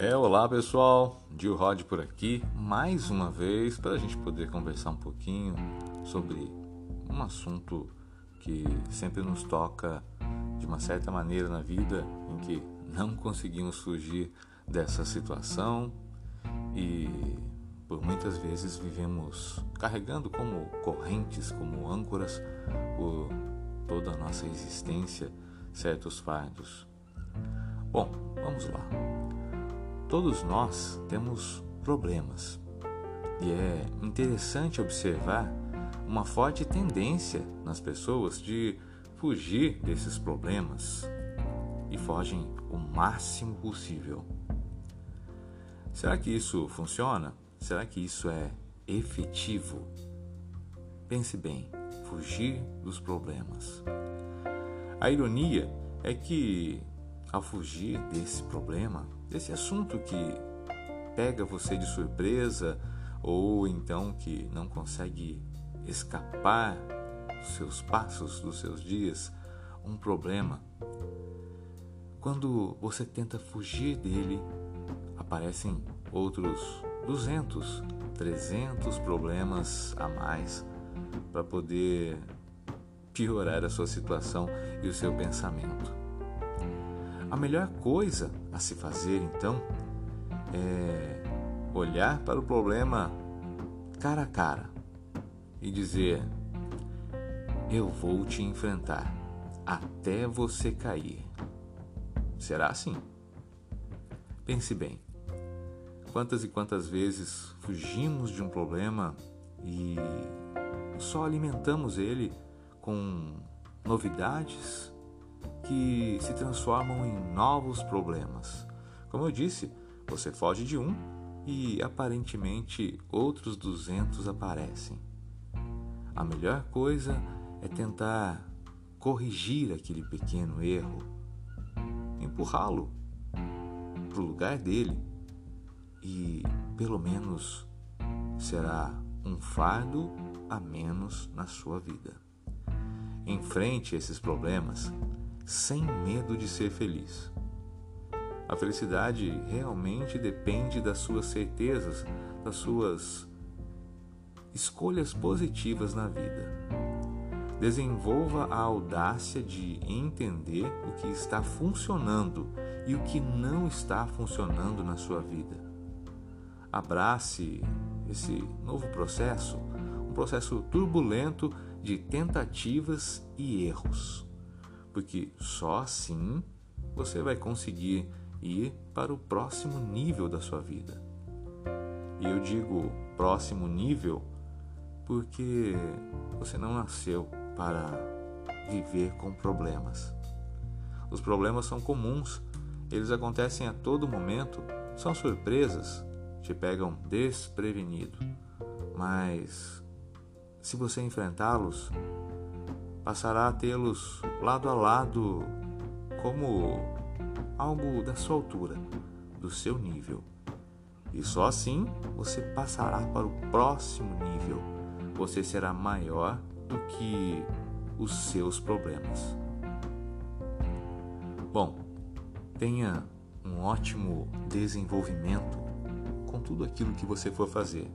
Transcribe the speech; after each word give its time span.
É, 0.00 0.16
olá 0.16 0.48
pessoal, 0.48 1.20
Gil 1.36 1.56
Rod 1.56 1.82
por 1.82 2.00
aqui, 2.00 2.40
mais 2.54 3.10
uma 3.10 3.32
vez 3.32 3.76
para 3.76 3.94
a 3.94 3.98
gente 3.98 4.16
poder 4.18 4.48
conversar 4.48 4.90
um 4.90 4.96
pouquinho 4.96 5.56
sobre 6.04 6.36
um 7.10 7.20
assunto 7.20 7.90
que 8.38 8.64
sempre 8.92 9.24
nos 9.24 9.42
toca 9.42 10.00
de 10.60 10.66
uma 10.66 10.78
certa 10.78 11.10
maneira 11.10 11.48
na 11.48 11.62
vida, 11.62 12.06
em 12.30 12.38
que 12.38 12.62
não 12.94 13.16
conseguimos 13.16 13.80
fugir 13.80 14.32
dessa 14.68 15.04
situação 15.04 15.92
e 16.76 17.36
por 17.88 18.00
muitas 18.00 18.38
vezes 18.38 18.76
vivemos 18.76 19.58
carregando 19.80 20.30
como 20.30 20.66
correntes, 20.84 21.50
como 21.50 21.90
âncoras 21.90 22.40
por 22.96 23.30
toda 23.88 24.12
a 24.12 24.16
nossa 24.16 24.46
existência 24.46 25.28
certos 25.72 26.20
fardos. 26.20 26.86
Bom, 27.90 28.12
vamos 28.36 28.70
lá. 28.70 29.18
Todos 30.08 30.42
nós 30.42 30.98
temos 31.06 31.62
problemas 31.84 32.58
e 33.42 33.50
é 33.50 33.86
interessante 34.02 34.80
observar 34.80 35.52
uma 36.06 36.24
forte 36.24 36.64
tendência 36.64 37.42
nas 37.62 37.78
pessoas 37.78 38.40
de 38.40 38.78
fugir 39.16 39.78
desses 39.82 40.18
problemas 40.18 41.04
e 41.90 41.98
fogem 41.98 42.48
o 42.70 42.78
máximo 42.78 43.54
possível. 43.56 44.24
Será 45.92 46.16
que 46.16 46.34
isso 46.34 46.66
funciona? 46.68 47.34
Será 47.58 47.84
que 47.84 48.02
isso 48.02 48.30
é 48.30 48.50
efetivo? 48.86 49.86
Pense 51.06 51.36
bem, 51.36 51.70
fugir 52.04 52.62
dos 52.82 52.98
problemas. 52.98 53.84
A 54.98 55.10
ironia 55.10 55.70
é 56.02 56.14
que, 56.14 56.82
ao 57.30 57.42
fugir 57.42 58.00
desse 58.08 58.42
problema, 58.44 59.17
desse 59.28 59.52
assunto 59.52 59.98
que 59.98 60.34
pega 61.14 61.44
você 61.44 61.76
de 61.76 61.86
surpresa 61.86 62.78
ou 63.22 63.66
então 63.66 64.12
que 64.12 64.48
não 64.52 64.68
consegue 64.68 65.42
escapar 65.86 66.76
dos 67.40 67.48
seus 67.48 67.82
passos, 67.82 68.40
dos 68.40 68.60
seus 68.60 68.82
dias, 68.82 69.32
um 69.84 69.96
problema. 69.96 70.60
Quando 72.20 72.76
você 72.80 73.04
tenta 73.04 73.38
fugir 73.38 73.96
dele, 73.96 74.40
aparecem 75.16 75.82
outros 76.12 76.82
200, 77.06 77.82
300 78.14 78.98
problemas 78.98 79.94
a 79.96 80.08
mais 80.08 80.64
para 81.32 81.42
poder 81.44 82.18
piorar 83.12 83.64
a 83.64 83.70
sua 83.70 83.86
situação 83.86 84.48
e 84.82 84.88
o 84.88 84.94
seu 84.94 85.14
pensamento. 85.16 86.07
A 87.30 87.36
melhor 87.36 87.68
coisa 87.82 88.30
a 88.52 88.58
se 88.58 88.74
fazer, 88.74 89.20
então, 89.22 89.60
é 90.54 91.22
olhar 91.74 92.18
para 92.20 92.38
o 92.38 92.42
problema 92.42 93.12
cara 94.00 94.22
a 94.22 94.26
cara 94.26 94.70
e 95.60 95.70
dizer: 95.70 96.22
Eu 97.70 97.88
vou 97.88 98.24
te 98.24 98.42
enfrentar 98.42 99.12
até 99.66 100.26
você 100.26 100.72
cair. 100.72 101.24
Será 102.38 102.68
assim? 102.68 102.96
Pense 104.46 104.74
bem. 104.74 104.98
Quantas 106.12 106.42
e 106.42 106.48
quantas 106.48 106.88
vezes 106.88 107.54
fugimos 107.60 108.30
de 108.30 108.42
um 108.42 108.48
problema 108.48 109.14
e 109.62 109.96
só 110.98 111.24
alimentamos 111.26 111.98
ele 111.98 112.32
com 112.80 113.34
novidades 113.84 114.92
que 115.64 116.18
se 116.20 116.32
transformam 116.34 117.04
em 117.04 117.34
novos 117.34 117.82
problemas. 117.82 118.66
Como 119.10 119.24
eu 119.24 119.30
disse, 119.30 119.70
você 120.08 120.32
foge 120.32 120.64
de 120.64 120.78
um 120.78 120.94
e 121.46 121.80
aparentemente 121.82 122.98
outros 123.10 123.56
200 123.56 124.28
aparecem. 124.28 124.98
A 126.14 126.24
melhor 126.24 126.64
coisa 126.70 127.16
é 127.62 127.68
tentar 127.68 128.46
corrigir 128.98 129.72
aquele 129.72 130.02
pequeno 130.02 130.62
erro, 130.62 131.02
empurrá-lo 132.20 132.90
para 134.10 134.20
o 134.20 134.26
lugar 134.26 134.58
dele 134.58 134.98
e, 136.02 136.42
pelo 136.76 136.98
menos, 136.98 137.66
será 138.38 138.92
um 139.24 139.40
fardo 139.40 140.10
a 140.48 140.58
menos 140.58 141.30
na 141.34 141.46
sua 141.46 141.78
vida. 141.78 142.16
Enfrente 143.26 143.94
esses 143.94 144.18
problemas 144.18 144.92
sem 145.48 145.82
medo 145.82 146.36
de 146.36 146.46
ser 146.46 146.68
feliz. 146.68 147.32
A 148.46 148.54
felicidade 148.54 149.30
realmente 149.48 150.18
depende 150.18 150.78
das 150.78 150.98
suas 150.98 151.24
certezas, 151.24 152.04
das 152.44 152.56
suas 152.56 153.26
escolhas 154.52 155.14
positivas 155.14 155.94
na 155.94 156.06
vida. 156.06 156.52
Desenvolva 157.58 158.44
a 158.50 158.58
audácia 158.58 159.42
de 159.42 159.80
entender 159.90 160.66
o 160.86 160.92
que 161.00 161.08
está 161.08 161.42
funcionando 161.42 162.46
e 162.86 162.94
o 162.94 163.02
que 163.04 163.18
não 163.18 163.66
está 163.66 164.06
funcionando 164.06 164.84
na 164.84 164.98
sua 164.98 165.22
vida. 165.22 165.56
Abrace 166.70 167.62
esse 168.06 168.44
novo 168.66 168.86
processo, 168.88 169.56
um 170.06 170.12
processo 170.12 170.62
turbulento 170.70 171.50
de 171.82 171.96
tentativas 171.96 173.26
e 173.38 173.64
erros 173.64 174.27
porque 174.98 175.30
só 175.38 175.78
assim 175.78 176.42
você 176.92 177.22
vai 177.22 177.36
conseguir 177.36 178.10
ir 178.42 178.74
para 178.92 179.12
o 179.12 179.16
próximo 179.16 179.78
nível 179.78 180.28
da 180.28 180.40
sua 180.40 180.60
vida. 180.60 181.00
E 182.18 182.26
eu 182.26 182.40
digo 182.40 182.90
próximo 183.16 183.68
nível 183.68 184.20
porque 185.06 185.72
você 186.36 186.58
não 186.58 186.74
nasceu 186.74 187.28
para 187.56 187.86
viver 188.68 189.12
com 189.18 189.32
problemas. 189.32 190.12
Os 191.12 191.20
problemas 191.20 191.66
são 191.66 191.80
comuns, 191.80 192.42
eles 192.90 193.12
acontecem 193.12 193.68
a 193.68 193.72
todo 193.72 194.08
momento, 194.08 194.60
são 194.96 195.14
surpresas, 195.14 196.04
te 196.42 196.52
pegam 196.52 196.98
desprevenido. 197.08 198.18
Mas 198.96 199.80
se 200.60 200.76
você 200.76 201.00
enfrentá-los, 201.02 201.88
passará 203.08 203.48
a 203.48 203.52
tê-los 203.54 204.20
lado 204.42 204.68
a 204.68 204.74
lado 204.74 205.42
como 206.20 206.78
algo 207.56 208.02
da 208.02 208.14
sua 208.14 208.36
altura, 208.36 208.76
do 209.40 209.48
seu 209.48 209.78
nível. 209.78 210.22
E 211.14 211.22
só 211.22 211.46
assim 211.46 211.86
você 212.14 212.42
passará 212.42 213.00
para 213.06 213.24
o 213.24 213.30
próximo 213.50 214.10
nível. 214.22 214.60
Você 215.14 215.42
será 215.42 215.72
maior 215.72 216.38
do 216.68 216.78
que 216.80 217.42
os 217.98 218.12
seus 218.14 218.60
problemas. 218.60 219.34
Bom, 221.50 221.78
tenha 222.58 223.02
um 223.42 223.62
ótimo 223.62 224.28
desenvolvimento 224.50 225.56
com 226.26 226.40
tudo 226.40 226.62
aquilo 226.62 226.92
que 226.92 227.06
você 227.06 227.30
for 227.30 227.48
fazer. 227.48 227.90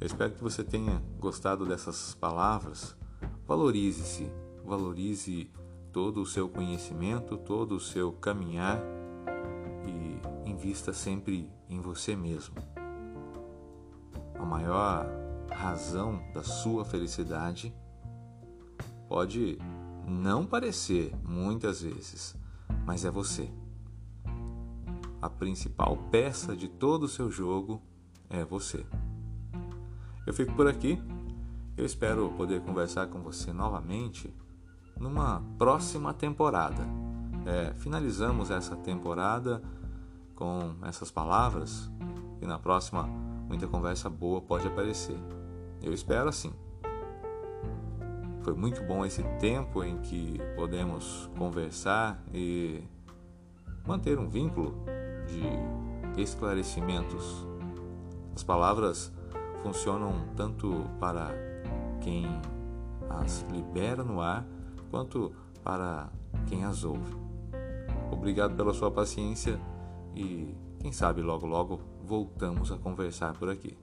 Eu 0.00 0.06
espero 0.06 0.32
que 0.32 0.42
você 0.42 0.64
tenha 0.64 1.02
gostado 1.18 1.66
dessas 1.66 2.14
palavras 2.14 2.98
Valorize-se, 3.50 4.30
valorize 4.64 5.50
todo 5.90 6.22
o 6.22 6.24
seu 6.24 6.48
conhecimento, 6.48 7.36
todo 7.36 7.74
o 7.74 7.80
seu 7.80 8.12
caminhar 8.12 8.80
e 9.84 10.48
invista 10.48 10.92
sempre 10.92 11.50
em 11.68 11.80
você 11.80 12.14
mesmo. 12.14 12.54
A 14.38 14.44
maior 14.44 15.04
razão 15.50 16.22
da 16.32 16.44
sua 16.44 16.84
felicidade 16.84 17.74
pode 19.08 19.58
não 20.06 20.46
parecer 20.46 21.12
muitas 21.24 21.82
vezes, 21.82 22.36
mas 22.86 23.04
é 23.04 23.10
você. 23.10 23.50
A 25.20 25.28
principal 25.28 25.96
peça 26.08 26.54
de 26.56 26.68
todo 26.68 27.02
o 27.02 27.08
seu 27.08 27.28
jogo 27.32 27.82
é 28.28 28.44
você. 28.44 28.86
Eu 30.24 30.32
fico 30.32 30.54
por 30.54 30.68
aqui. 30.68 31.02
Eu 31.76 31.86
espero 31.86 32.30
poder 32.36 32.60
conversar 32.60 33.06
com 33.06 33.20
você 33.20 33.52
novamente 33.52 34.32
numa 34.98 35.42
próxima 35.56 36.12
temporada. 36.12 36.86
É, 37.46 37.72
finalizamos 37.74 38.50
essa 38.50 38.76
temporada 38.76 39.62
com 40.34 40.74
essas 40.82 41.10
palavras 41.10 41.90
e 42.40 42.46
na 42.46 42.58
próxima 42.58 43.04
muita 43.48 43.66
conversa 43.66 44.10
boa 44.10 44.40
pode 44.40 44.66
aparecer. 44.66 45.18
Eu 45.82 45.92
espero 45.92 46.28
assim. 46.28 46.52
Foi 48.42 48.54
muito 48.54 48.82
bom 48.82 49.04
esse 49.04 49.22
tempo 49.38 49.82
em 49.82 49.98
que 49.98 50.38
podemos 50.56 51.30
conversar 51.36 52.22
e 52.32 52.82
manter 53.86 54.18
um 54.18 54.28
vínculo 54.28 54.74
de 55.26 56.20
esclarecimentos. 56.20 57.46
As 58.34 58.42
palavras 58.42 59.12
funcionam 59.62 60.28
tanto 60.36 60.84
para 60.98 61.49
quem 62.00 62.26
as 63.08 63.44
libera 63.50 64.02
no 64.02 64.20
ar, 64.20 64.46
quanto 64.90 65.32
para 65.62 66.10
quem 66.46 66.64
as 66.64 66.84
ouve. 66.84 67.14
Obrigado 68.10 68.56
pela 68.56 68.72
sua 68.72 68.90
paciência 68.90 69.60
e 70.14 70.54
Quem 70.80 70.92
sabe 70.92 71.20
logo 71.20 71.46
logo 71.46 71.78
voltamos 72.02 72.72
a 72.72 72.78
conversar 72.78 73.34
por 73.34 73.50
aqui. 73.50 73.76